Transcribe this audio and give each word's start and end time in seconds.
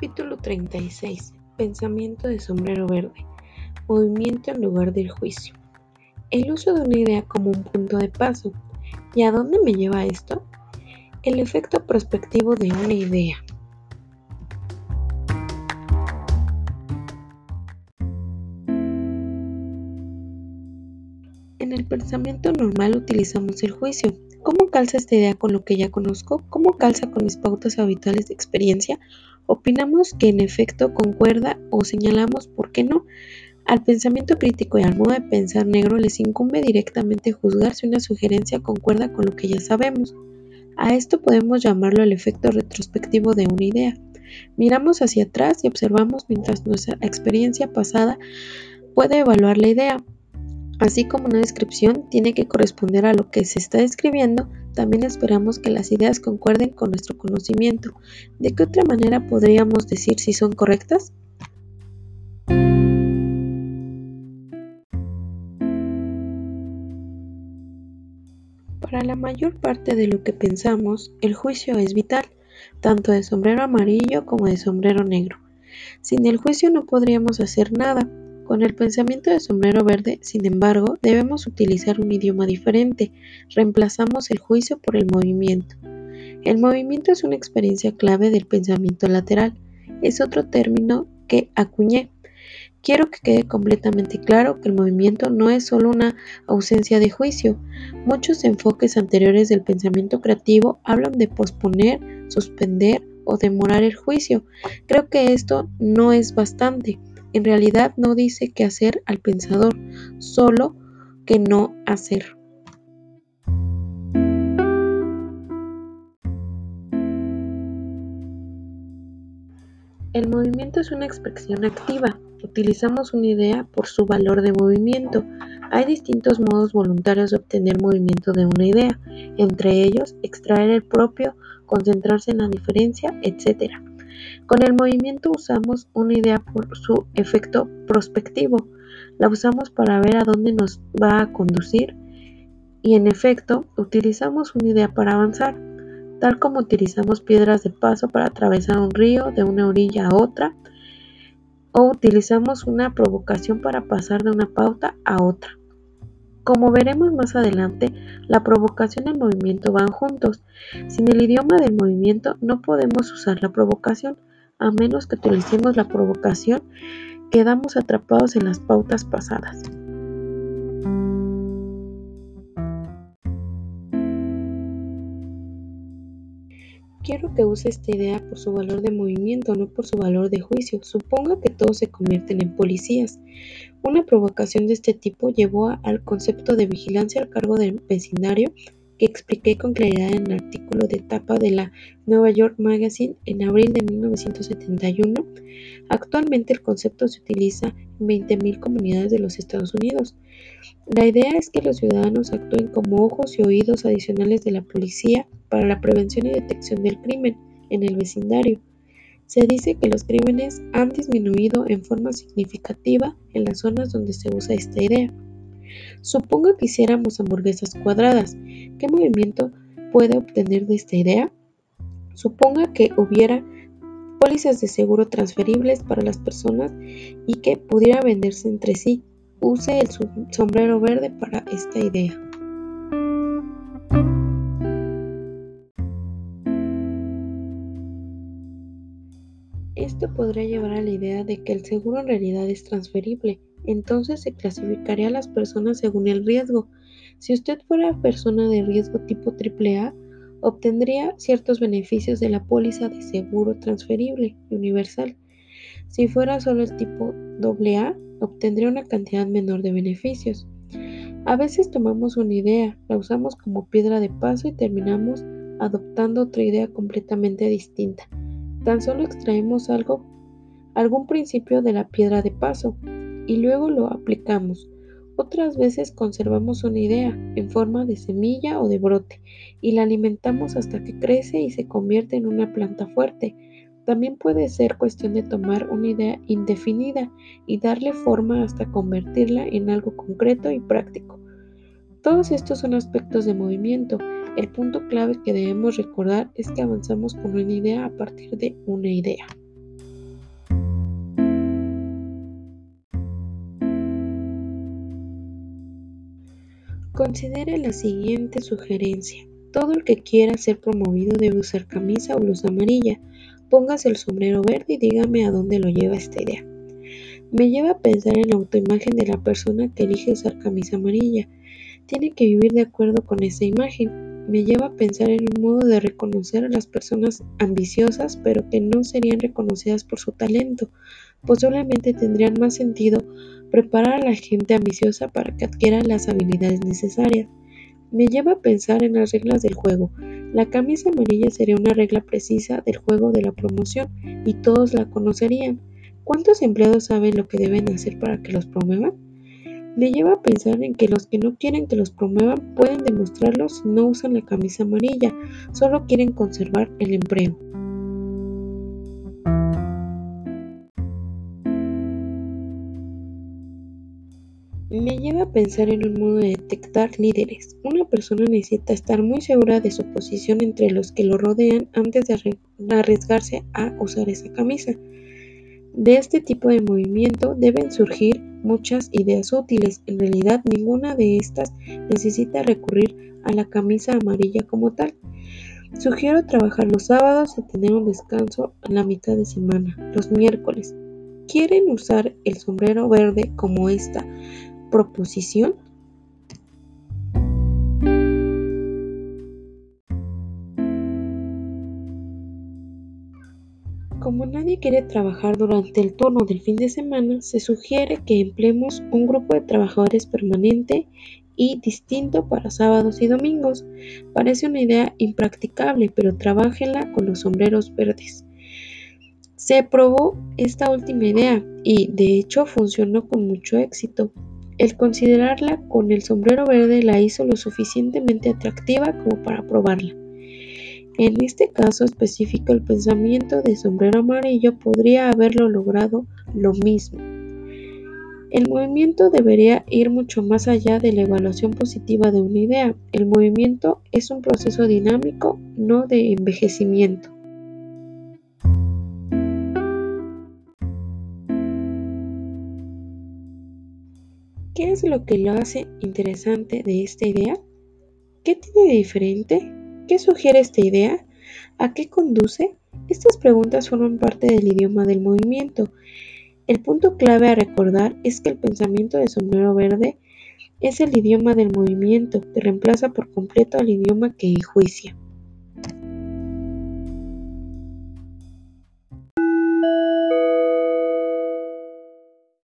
Capítulo 0.00 0.36
36. 0.36 1.32
Pensamiento 1.56 2.28
de 2.28 2.38
sombrero 2.38 2.86
verde. 2.86 3.26
Movimiento 3.88 4.52
en 4.52 4.62
lugar 4.62 4.92
del 4.92 5.10
juicio. 5.10 5.56
El 6.30 6.52
uso 6.52 6.72
de 6.72 6.82
una 6.82 6.98
idea 7.00 7.22
como 7.22 7.50
un 7.50 7.64
punto 7.64 7.98
de 7.98 8.08
paso. 8.08 8.52
¿Y 9.16 9.24
a 9.24 9.32
dónde 9.32 9.58
me 9.64 9.74
lleva 9.74 10.04
esto? 10.04 10.44
El 11.24 11.40
efecto 11.40 11.84
prospectivo 11.84 12.54
de 12.54 12.70
una 12.70 12.92
idea. 12.92 13.38
En 21.58 21.72
el 21.72 21.84
pensamiento 21.86 22.52
normal 22.52 22.96
utilizamos 22.96 23.64
el 23.64 23.72
juicio. 23.72 24.14
¿Cómo 24.44 24.70
calza 24.70 24.96
esta 24.96 25.16
idea 25.16 25.34
con 25.34 25.52
lo 25.52 25.64
que 25.64 25.76
ya 25.76 25.90
conozco? 25.90 26.44
¿Cómo 26.50 26.76
calza 26.76 27.10
con 27.10 27.24
mis 27.24 27.36
pautas 27.36 27.80
habituales 27.80 28.28
de 28.28 28.34
experiencia? 28.34 29.00
Opinamos 29.50 30.12
que 30.12 30.28
en 30.28 30.40
efecto 30.40 30.92
concuerda 30.92 31.58
o 31.70 31.82
señalamos 31.82 32.48
por 32.48 32.70
qué 32.70 32.84
no. 32.84 33.06
Al 33.64 33.82
pensamiento 33.82 34.38
crítico 34.38 34.78
y 34.78 34.82
al 34.82 34.94
modo 34.94 35.14
de 35.14 35.22
pensar 35.22 35.66
negro 35.66 35.96
les 35.96 36.20
incumbe 36.20 36.60
directamente 36.60 37.32
juzgar 37.32 37.74
si 37.74 37.86
una 37.86 37.98
sugerencia 37.98 38.60
concuerda 38.60 39.10
con 39.10 39.24
lo 39.24 39.34
que 39.34 39.48
ya 39.48 39.58
sabemos. 39.58 40.14
A 40.76 40.94
esto 40.94 41.22
podemos 41.22 41.62
llamarlo 41.62 42.02
el 42.02 42.12
efecto 42.12 42.50
retrospectivo 42.50 43.32
de 43.32 43.46
una 43.46 43.64
idea. 43.64 43.94
Miramos 44.58 45.00
hacia 45.00 45.24
atrás 45.24 45.64
y 45.64 45.68
observamos 45.68 46.26
mientras 46.28 46.66
nuestra 46.66 46.98
experiencia 47.00 47.72
pasada 47.72 48.18
puede 48.94 49.20
evaluar 49.20 49.56
la 49.56 49.68
idea. 49.68 50.04
Así 50.78 51.06
como 51.08 51.24
una 51.24 51.38
descripción 51.38 52.04
tiene 52.10 52.34
que 52.34 52.46
corresponder 52.46 53.06
a 53.06 53.14
lo 53.14 53.30
que 53.30 53.46
se 53.46 53.58
está 53.58 53.78
describiendo, 53.78 54.50
también 54.78 55.02
esperamos 55.02 55.58
que 55.58 55.70
las 55.70 55.90
ideas 55.90 56.20
concuerden 56.20 56.70
con 56.70 56.90
nuestro 56.90 57.18
conocimiento. 57.18 57.94
¿De 58.38 58.54
qué 58.54 58.62
otra 58.62 58.84
manera 58.84 59.26
podríamos 59.26 59.88
decir 59.88 60.20
si 60.20 60.32
son 60.32 60.52
correctas? 60.52 61.12
Para 68.80 69.02
la 69.02 69.16
mayor 69.16 69.56
parte 69.56 69.96
de 69.96 70.06
lo 70.06 70.22
que 70.22 70.32
pensamos, 70.32 71.12
el 71.22 71.34
juicio 71.34 71.76
es 71.76 71.92
vital, 71.92 72.26
tanto 72.80 73.10
de 73.10 73.24
sombrero 73.24 73.64
amarillo 73.64 74.26
como 74.26 74.46
de 74.46 74.56
sombrero 74.56 75.02
negro. 75.02 75.38
Sin 76.02 76.24
el 76.24 76.36
juicio 76.36 76.70
no 76.70 76.86
podríamos 76.86 77.40
hacer 77.40 77.76
nada, 77.76 78.08
con 78.48 78.62
el 78.62 78.74
pensamiento 78.74 79.30
de 79.30 79.40
sombrero 79.40 79.84
verde, 79.84 80.20
sin 80.22 80.46
embargo, 80.46 80.96
debemos 81.02 81.46
utilizar 81.46 82.00
un 82.00 82.10
idioma 82.10 82.46
diferente. 82.46 83.12
Reemplazamos 83.54 84.30
el 84.30 84.38
juicio 84.38 84.78
por 84.78 84.96
el 84.96 85.04
movimiento. 85.04 85.76
El 86.42 86.56
movimiento 86.56 87.12
es 87.12 87.24
una 87.24 87.36
experiencia 87.36 87.94
clave 87.94 88.30
del 88.30 88.46
pensamiento 88.46 89.06
lateral. 89.06 89.52
Es 90.00 90.22
otro 90.22 90.46
término 90.46 91.06
que 91.26 91.50
acuñé. 91.56 92.10
Quiero 92.80 93.10
que 93.10 93.18
quede 93.22 93.42
completamente 93.42 94.18
claro 94.18 94.62
que 94.62 94.70
el 94.70 94.74
movimiento 94.74 95.28
no 95.28 95.50
es 95.50 95.66
solo 95.66 95.90
una 95.90 96.16
ausencia 96.46 97.00
de 97.00 97.10
juicio. 97.10 97.60
Muchos 98.06 98.44
enfoques 98.44 98.96
anteriores 98.96 99.50
del 99.50 99.60
pensamiento 99.60 100.22
creativo 100.22 100.80
hablan 100.84 101.12
de 101.12 101.28
posponer, 101.28 102.00
suspender 102.28 103.02
o 103.26 103.36
demorar 103.36 103.82
el 103.82 103.94
juicio. 103.94 104.44
Creo 104.86 105.10
que 105.10 105.34
esto 105.34 105.68
no 105.78 106.14
es 106.14 106.34
bastante. 106.34 106.98
En 107.32 107.44
realidad 107.44 107.94
no 107.96 108.14
dice 108.14 108.52
qué 108.54 108.64
hacer 108.64 109.02
al 109.06 109.18
pensador, 109.18 109.76
solo 110.18 110.76
que 111.26 111.38
no 111.38 111.74
hacer. 111.86 112.38
El 120.14 120.30
movimiento 120.30 120.80
es 120.80 120.90
una 120.90 121.04
expresión 121.04 121.64
activa. 121.64 122.18
Utilizamos 122.42 123.12
una 123.12 123.26
idea 123.26 123.64
por 123.64 123.86
su 123.86 124.06
valor 124.06 124.42
de 124.42 124.52
movimiento. 124.52 125.24
Hay 125.70 125.84
distintos 125.84 126.40
modos 126.40 126.72
voluntarios 126.72 127.30
de 127.30 127.36
obtener 127.36 127.80
movimiento 127.80 128.32
de 128.32 128.46
una 128.46 128.66
idea, 128.66 128.98
entre 129.36 129.82
ellos 129.82 130.16
extraer 130.22 130.70
el 130.70 130.82
propio, 130.82 131.36
concentrarse 131.66 132.30
en 132.30 132.38
la 132.38 132.48
diferencia, 132.48 133.16
etc. 133.22 133.70
Con 134.46 134.62
el 134.62 134.74
movimiento 134.74 135.30
usamos 135.34 135.88
una 135.92 136.14
idea 136.14 136.38
por 136.38 136.76
su 136.76 137.06
efecto 137.14 137.68
prospectivo. 137.86 138.68
La 139.18 139.28
usamos 139.28 139.70
para 139.70 140.00
ver 140.00 140.16
a 140.16 140.24
dónde 140.24 140.52
nos 140.52 140.80
va 141.00 141.20
a 141.20 141.32
conducir 141.32 141.96
y 142.82 142.94
en 142.94 143.06
efecto 143.06 143.66
utilizamos 143.76 144.54
una 144.54 144.70
idea 144.70 144.88
para 144.88 145.14
avanzar, 145.14 145.56
tal 146.20 146.38
como 146.38 146.60
utilizamos 146.60 147.20
piedras 147.20 147.62
de 147.62 147.70
paso 147.70 148.08
para 148.08 148.26
atravesar 148.26 148.78
un 148.78 148.90
río 148.90 149.32
de 149.34 149.44
una 149.44 149.66
orilla 149.66 150.08
a 150.08 150.14
otra 150.14 150.54
o 151.72 151.90
utilizamos 151.90 152.64
una 152.64 152.94
provocación 152.94 153.60
para 153.60 153.82
pasar 153.82 154.22
de 154.22 154.30
una 154.30 154.46
pauta 154.46 154.94
a 155.04 155.22
otra. 155.22 155.50
Como 156.48 156.72
veremos 156.72 157.12
más 157.12 157.36
adelante, 157.36 157.92
la 158.26 158.42
provocación 158.42 159.06
y 159.06 159.10
el 159.10 159.18
movimiento 159.18 159.70
van 159.70 159.88
juntos. 159.88 160.42
Sin 160.88 161.06
el 161.12 161.20
idioma 161.20 161.58
del 161.58 161.74
movimiento 161.74 162.38
no 162.40 162.62
podemos 162.62 163.12
usar 163.12 163.42
la 163.42 163.50
provocación, 163.50 164.16
a 164.58 164.70
menos 164.70 165.06
que 165.06 165.16
utilicemos 165.16 165.76
la 165.76 165.84
provocación, 165.84 166.62
quedamos 167.30 167.76
atrapados 167.76 168.34
en 168.34 168.46
las 168.46 168.60
pautas 168.60 169.04
pasadas. 169.04 169.60
Quiero 177.02 177.32
que 177.34 177.44
use 177.44 177.68
esta 177.68 177.94
idea 177.94 178.22
por 178.28 178.38
su 178.38 178.52
valor 178.52 178.82
de 178.82 178.90
movimiento, 178.90 179.54
no 179.54 179.68
por 179.68 179.86
su 179.86 179.96
valor 179.96 180.30
de 180.30 180.40
juicio. 180.40 180.80
Suponga 180.82 181.40
que 181.40 181.50
todos 181.50 181.78
se 181.78 181.86
convierten 181.86 182.42
en 182.42 182.56
policías. 182.56 183.18
Una 183.82 184.04
provocación 184.04 184.66
de 184.66 184.74
este 184.74 184.94
tipo 184.94 185.30
llevó 185.30 185.78
al 185.82 186.02
concepto 186.02 186.56
de 186.56 186.66
vigilancia 186.66 187.22
al 187.22 187.30
cargo 187.30 187.56
del 187.56 187.80
vecindario 187.88 188.52
que 188.98 189.06
expliqué 189.06 189.56
con 189.56 189.72
claridad 189.72 190.10
en 190.12 190.26
el 190.26 190.32
artículo 190.32 190.86
de 190.86 190.98
tapa 190.98 191.36
de 191.38 191.52
la 191.52 191.72
New 192.06 192.26
York 192.26 192.54
Magazine 192.58 193.14
en 193.24 193.42
abril 193.42 193.72
de 193.72 193.82
1971. 193.82 195.24
Actualmente 195.88 196.52
el 196.52 196.62
concepto 196.62 197.08
se 197.08 197.20
utiliza 197.20 197.74
en 198.00 198.06
20.000 198.06 198.60
comunidades 198.60 199.10
de 199.10 199.18
los 199.18 199.38
Estados 199.38 199.74
Unidos. 199.74 200.16
La 200.86 201.06
idea 201.06 201.30
es 201.38 201.50
que 201.50 201.62
los 201.62 201.78
ciudadanos 201.78 202.32
actúen 202.32 202.68
como 202.68 203.04
ojos 203.04 203.38
y 203.38 203.42
oídos 203.42 203.84
adicionales 203.84 204.42
de 204.44 204.52
la 204.52 204.62
policía 204.62 205.26
para 205.48 205.66
la 205.66 205.80
prevención 205.80 206.26
y 206.26 206.30
detección 206.30 206.82
del 206.82 206.98
crimen 207.00 207.36
en 207.70 207.82
el 207.82 207.96
vecindario. 207.96 208.60
Se 209.26 209.46
dice 209.46 209.74
que 209.74 209.88
los 209.88 210.04
crímenes 210.04 210.62
han 210.72 210.88
disminuido 210.88 211.66
en 211.68 211.84
forma 211.84 212.12
significativa 212.12 213.14
en 213.34 213.44
las 213.44 213.58
zonas 213.58 213.92
donde 213.92 214.14
se 214.14 214.34
usa 214.34 214.54
esta 214.54 214.82
idea. 214.82 215.12
Suponga 216.02 216.56
que 216.56 216.66
hiciéramos 216.66 217.20
hamburguesas 217.20 217.74
cuadradas. 217.82 218.36
¿Qué 218.78 218.86
movimiento 218.90 219.52
puede 219.92 220.18
obtener 220.18 220.66
de 220.66 220.74
esta 220.74 220.96
idea? 220.96 221.32
Suponga 222.14 222.72
que 222.72 222.90
hubiera 222.96 223.44
pólizas 224.18 224.60
de 224.60 224.68
seguro 224.68 225.08
transferibles 225.08 225.82
para 225.82 226.02
las 226.02 226.18
personas 226.18 226.72
y 227.26 227.34
que 227.34 227.56
pudiera 227.56 228.00
venderse 228.00 228.48
entre 228.48 228.74
sí. 228.74 229.04
Use 229.40 229.78
el 229.78 229.88
sombrero 230.32 230.80
verde 230.80 231.10
para 231.10 231.44
esta 231.52 231.78
idea. 231.78 232.20
Esto 239.76 240.12
podría 240.12 240.44
llevar 240.44 240.72
a 240.72 240.82
la 240.82 240.90
idea 240.90 241.22
de 241.22 241.42
que 241.44 241.52
el 241.52 241.64
seguro 241.64 242.00
en 242.00 242.08
realidad 242.08 242.48
es 242.50 242.64
transferible, 242.64 243.40
entonces 243.70 244.22
se 244.22 244.32
clasificaría 244.32 245.08
a 245.08 245.10
las 245.10 245.28
personas 245.28 245.78
según 245.78 246.08
el 246.08 246.24
riesgo. 246.24 246.68
Si 247.18 247.34
usted 247.34 247.58
fuera 247.66 248.00
persona 248.00 248.48
de 248.48 248.62
riesgo 248.62 249.00
tipo 249.00 249.32
AAA, 249.32 249.94
obtendría 250.40 251.14
ciertos 251.18 251.60
beneficios 251.60 252.20
de 252.20 252.30
la 252.30 252.44
póliza 252.44 252.88
de 252.88 253.02
seguro 253.02 253.58
transferible 253.58 254.36
universal. 254.50 255.16
Si 255.88 256.08
fuera 256.08 256.40
solo 256.40 256.62
el 256.62 256.76
tipo 256.76 257.14
AA, 257.42 257.96
obtendría 258.20 258.68
una 258.68 258.84
cantidad 258.84 259.26
menor 259.26 259.62
de 259.62 259.72
beneficios. 259.72 260.46
A 261.24 261.36
veces 261.36 261.70
tomamos 261.70 262.16
una 262.16 262.34
idea, 262.34 262.78
la 262.88 262.96
usamos 262.96 263.36
como 263.36 263.66
piedra 263.68 264.00
de 264.00 264.08
paso 264.08 264.48
y 264.48 264.52
terminamos 264.52 265.24
adoptando 265.60 266.22
otra 266.22 266.42
idea 266.42 266.68
completamente 266.68 267.48
distinta. 267.48 268.08
Tan 268.64 268.80
solo 268.80 269.04
extraemos 269.04 269.68
algo, 269.70 270.04
algún 270.74 271.06
principio 271.06 271.62
de 271.62 271.72
la 271.72 271.88
piedra 271.88 272.22
de 272.22 272.30
paso 272.30 272.76
y 273.28 273.36
luego 273.36 273.70
lo 273.70 273.86
aplicamos. 273.86 274.68
Otras 275.14 275.56
veces 275.56 275.92
conservamos 275.92 276.64
una 276.64 276.80
idea 276.80 277.16
en 277.36 277.50
forma 277.50 277.84
de 277.84 277.94
semilla 277.94 278.60
o 278.60 278.68
de 278.68 278.78
brote 278.78 279.20
y 279.60 279.72
la 279.72 279.82
alimentamos 279.82 280.56
hasta 280.56 280.82
que 280.82 280.98
crece 280.98 281.40
y 281.40 281.50
se 281.50 281.68
convierte 281.68 282.16
en 282.16 282.26
una 282.26 282.52
planta 282.52 282.88
fuerte. 282.88 283.36
También 283.84 284.16
puede 284.16 284.48
ser 284.48 284.76
cuestión 284.76 285.14
de 285.14 285.22
tomar 285.22 285.70
una 285.70 285.88
idea 285.88 286.20
indefinida 286.26 287.12
y 287.46 287.58
darle 287.60 287.92
forma 287.92 288.42
hasta 288.42 288.70
convertirla 288.70 289.46
en 289.46 289.70
algo 289.70 289.94
concreto 289.96 290.50
y 290.50 290.58
práctico. 290.58 291.20
Todos 292.02 292.30
estos 292.32 292.60
son 292.60 292.74
aspectos 292.74 293.24
de 293.24 293.34
movimiento 293.34 293.98
el 294.38 294.48
punto 294.50 294.86
clave 294.86 295.20
que 295.24 295.32
debemos 295.32 295.76
recordar 295.76 296.30
es 296.36 296.48
que 296.52 296.62
avanzamos 296.62 297.14
con 297.14 297.32
una 297.32 297.52
idea 297.52 297.86
a 297.86 297.90
partir 297.90 298.30
de 298.36 298.56
una 298.66 298.88
idea. 298.88 299.26
Considere 306.98 307.58
la 307.58 307.72
siguiente 307.72 308.40
sugerencia. 308.40 309.24
Todo 309.52 309.72
el 309.72 309.84
que 309.84 309.98
quiera 309.98 310.36
ser 310.36 310.58
promovido 310.58 311.16
debe 311.16 311.38
usar 311.38 311.68
camisa 311.68 312.16
o 312.16 312.18
blusa 312.18 312.48
amarilla. 312.48 313.00
Póngase 313.48 313.88
el 313.88 313.96
sombrero 313.96 314.42
verde 314.42 314.64
y 314.74 314.78
dígame 314.78 315.24
a 315.24 315.30
dónde 315.30 315.60
lo 315.60 315.68
lleva 315.68 315.94
esta 315.94 316.20
idea. 316.20 316.44
Me 317.30 317.50
lleva 317.50 317.70
a 317.70 317.78
pensar 317.78 318.18
en 318.18 318.30
la 318.30 318.34
autoimagen 318.34 318.96
de 318.96 319.06
la 319.06 319.22
persona 319.22 319.72
que 319.72 319.84
elige 319.84 320.10
usar 320.10 320.40
camisa 320.40 320.74
amarilla. 320.74 321.28
Tiene 321.86 322.10
que 322.10 322.24
vivir 322.24 322.50
de 322.50 322.62
acuerdo 322.62 323.06
con 323.06 323.22
esa 323.22 323.44
imagen. 323.44 324.26
Me 324.28 324.44
lleva 324.44 324.66
a 324.66 324.74
pensar 324.74 325.08
en 325.08 325.20
un 325.36 325.40
modo 325.40 325.68
de 325.68 325.78
reconocer 325.78 326.46
a 326.46 326.48
las 326.48 326.66
personas 326.66 327.22
ambiciosas 327.38 328.16
pero 328.16 328.50
que 328.50 328.60
no 328.60 328.82
serían 328.82 329.20
reconocidas 329.20 329.84
por 329.84 330.00
su 330.00 330.10
talento. 330.10 330.68
Posiblemente 331.26 331.92
tendrían 331.92 332.34
más 332.38 332.54
sentido 332.54 333.02
preparar 333.50 333.94
a 333.94 334.10
la 334.10 334.14
gente 334.14 334.54
ambiciosa 334.54 335.08
para 335.08 335.36
que 335.36 335.44
adquiera 335.44 335.82
las 335.82 336.08
habilidades 336.08 336.64
necesarias. 336.64 337.28
Me 337.90 338.06
lleva 338.06 338.32
a 338.32 338.40
pensar 338.40 338.82
en 338.82 338.94
las 338.94 339.12
reglas 339.12 339.42
del 339.42 339.54
juego. 339.54 339.90
La 340.32 340.50
camisa 340.50 340.90
amarilla 340.90 341.30
sería 341.30 341.56
una 341.56 341.72
regla 341.72 342.02
precisa 342.02 342.62
del 342.64 342.76
juego 342.76 343.12
de 343.12 343.22
la 343.22 343.32
promoción 343.32 343.88
y 344.26 344.34
todos 344.34 344.74
la 344.74 344.90
conocerían. 344.90 345.60
¿Cuántos 346.04 346.42
empleados 346.42 346.86
saben 346.86 347.16
lo 347.16 347.28
que 347.28 347.38
deben 347.38 347.68
hacer 347.72 347.98
para 347.98 348.22
que 348.22 348.32
los 348.32 348.46
promuevan? 348.46 348.92
Me 349.76 349.92
lleva 349.92 350.14
a 350.14 350.22
pensar 350.22 350.62
en 350.62 350.74
que 350.74 350.88
los 350.88 351.06
que 351.06 351.18
no 351.18 351.36
quieren 351.36 351.66
que 351.66 351.76
los 351.76 351.90
promuevan 351.90 352.54
pueden 352.54 352.82
demostrarlo 352.82 353.48
si 353.48 353.68
no 353.68 353.86
usan 353.86 354.14
la 354.14 354.22
camisa 354.22 354.64
amarilla, 354.64 355.14
solo 355.52 355.86
quieren 355.86 356.12
conservar 356.12 356.70
el 356.80 356.94
empleo. 356.94 357.38
Me 364.70 364.98
lleva 364.98 365.22
a 365.22 365.32
pensar 365.32 365.70
en 365.70 365.86
un 365.86 365.98
modo 365.98 366.16
de 366.16 366.28
detectar 366.28 366.90
líderes. 366.98 367.56
Una 367.64 367.86
persona 367.86 368.26
necesita 368.28 368.74
estar 368.74 369.02
muy 369.02 369.22
segura 369.22 369.60
de 369.60 369.70
su 369.70 369.82
posición 369.94 370.42
entre 370.42 370.70
los 370.70 370.92
que 370.92 371.04
lo 371.04 371.16
rodean 371.16 371.70
antes 371.72 372.04
de 372.06 372.36
arriesgarse 372.76 373.44
a 373.54 373.74
usar 373.80 374.10
esa 374.10 374.30
camisa. 374.34 374.72
De 375.72 375.96
este 375.96 376.20
tipo 376.20 376.50
de 376.50 376.60
movimiento 376.60 377.34
deben 377.34 377.72
surgir 377.72 378.20
muchas 378.20 378.90
ideas 378.92 379.32
útiles. 379.32 379.80
En 379.86 380.00
realidad 380.00 380.42
ninguna 380.44 380.94
de 380.94 381.16
estas 381.16 381.50
necesita 381.88 382.42
recurrir 382.42 383.14
a 383.24 383.32
la 383.32 383.46
camisa 383.46 383.94
amarilla 383.94 384.42
como 384.42 384.74
tal. 384.74 384.92
Sugiero 385.78 386.26
trabajar 386.26 386.70
los 386.70 386.86
sábados 386.86 387.38
y 387.38 387.42
tener 387.50 387.72
un 387.72 387.86
descanso 387.86 388.52
a 388.60 388.70
la 388.70 388.84
mitad 388.84 389.16
de 389.16 389.24
semana, 389.24 389.74
los 389.94 390.10
miércoles. 390.10 390.74
¿Quieren 391.26 391.70
usar 391.70 392.14
el 392.24 392.36
sombrero 392.36 392.88
verde 392.88 393.32
como 393.36 393.68
esta 393.70 394.06
proposición 394.70 395.54
Como 404.08 404.24
nadie 404.26 404.58
quiere 404.58 404.82
trabajar 404.82 405.36
durante 405.36 405.80
el 405.80 405.92
turno 405.92 406.24
del 406.24 406.40
fin 406.40 406.56
de 406.56 406.68
semana, 406.68 407.20
se 407.20 407.40
sugiere 407.40 407.98
que 408.06 408.20
empleemos 408.20 408.82
un 408.90 409.06
grupo 409.06 409.34
de 409.34 409.42
trabajadores 409.42 410.06
permanente 410.06 410.86
y 411.36 411.60
distinto 411.60 412.26
para 412.26 412.50
sábados 412.50 413.02
y 413.02 413.08
domingos. 413.08 413.66
Parece 414.14 414.46
una 414.46 414.60
idea 414.60 414.94
impracticable, 414.98 415.90
pero 415.94 416.16
trabájenla 416.16 416.92
con 416.92 417.06
los 417.06 417.20
sombreros 417.20 417.74
verdes. 417.74 418.24
Se 419.36 419.62
probó 419.62 420.16
esta 420.36 420.70
última 420.70 421.04
idea 421.04 421.44
y 421.62 421.90
de 421.92 422.18
hecho 422.18 422.46
funcionó 422.46 423.08
con 423.08 423.26
mucho 423.26 423.58
éxito. 423.58 424.10
El 424.58 424.76
considerarla 424.76 425.62
con 425.68 425.92
el 425.92 426.02
sombrero 426.02 426.44
verde 426.44 426.82
la 426.82 427.00
hizo 427.00 427.24
lo 427.24 427.36
suficientemente 427.36 428.30
atractiva 428.30 428.92
como 428.92 429.22
para 429.22 429.46
probarla. 429.46 429.94
En 430.98 431.22
este 431.22 431.52
caso 431.52 431.84
específico, 431.84 432.52
el 432.52 432.62
pensamiento 432.62 433.40
de 433.40 433.54
sombrero 433.54 434.00
amarillo 434.00 434.58
podría 434.58 435.10
haberlo 435.10 435.48
logrado 435.48 436.06
lo 436.34 436.52
mismo. 436.54 436.98
El 438.30 438.48
movimiento 438.48 439.08
debería 439.08 439.64
ir 439.70 439.90
mucho 439.90 440.22
más 440.24 440.48
allá 440.48 440.80
de 440.80 440.92
la 440.92 441.02
evaluación 441.02 441.52
positiva 441.52 442.10
de 442.10 442.20
una 442.20 442.40
idea. 442.40 442.74
El 442.90 443.06
movimiento 443.06 443.80
es 443.92 444.10
un 444.10 444.22
proceso 444.22 444.66
dinámico, 444.66 445.38
no 445.56 445.86
de 445.86 446.12
envejecimiento. 446.12 447.17
¿Qué 454.58 454.72
es 454.72 454.82
lo 454.82 455.04
que 455.04 455.18
lo 455.18 455.30
hace 455.30 455.68
interesante 455.78 456.64
de 456.64 456.82
esta 456.82 457.06
idea? 457.06 457.38
¿Qué 458.24 458.34
tiene 458.34 458.72
de 458.72 458.78
diferente? 458.78 459.52
¿Qué 459.86 460.00
sugiere 460.00 460.40
esta 460.40 460.60
idea? 460.60 461.06
¿A 461.58 461.74
qué 461.74 461.88
conduce? 461.88 462.56
Estas 462.88 463.18
preguntas 463.18 463.68
forman 463.68 463.98
parte 463.98 464.26
del 464.26 464.48
idioma 464.48 464.84
del 464.84 465.00
movimiento. 465.00 465.70
El 466.48 466.58
punto 466.58 466.96
clave 466.96 467.28
a 467.28 467.36
recordar 467.36 467.94
es 468.02 468.20
que 468.20 468.30
el 468.30 468.36
pensamiento 468.36 468.98
de 468.98 469.06
sombrero 469.06 469.54
verde 469.54 469.96
es 470.58 470.80
el 470.80 470.98
idioma 470.98 471.36
del 471.36 471.52
movimiento 471.52 472.20
que 472.20 472.40
reemplaza 472.40 472.88
por 472.88 473.12
completo 473.12 473.58
al 473.58 473.68
idioma 473.68 474.16
que 474.16 474.26
enjuicia. 474.26 474.96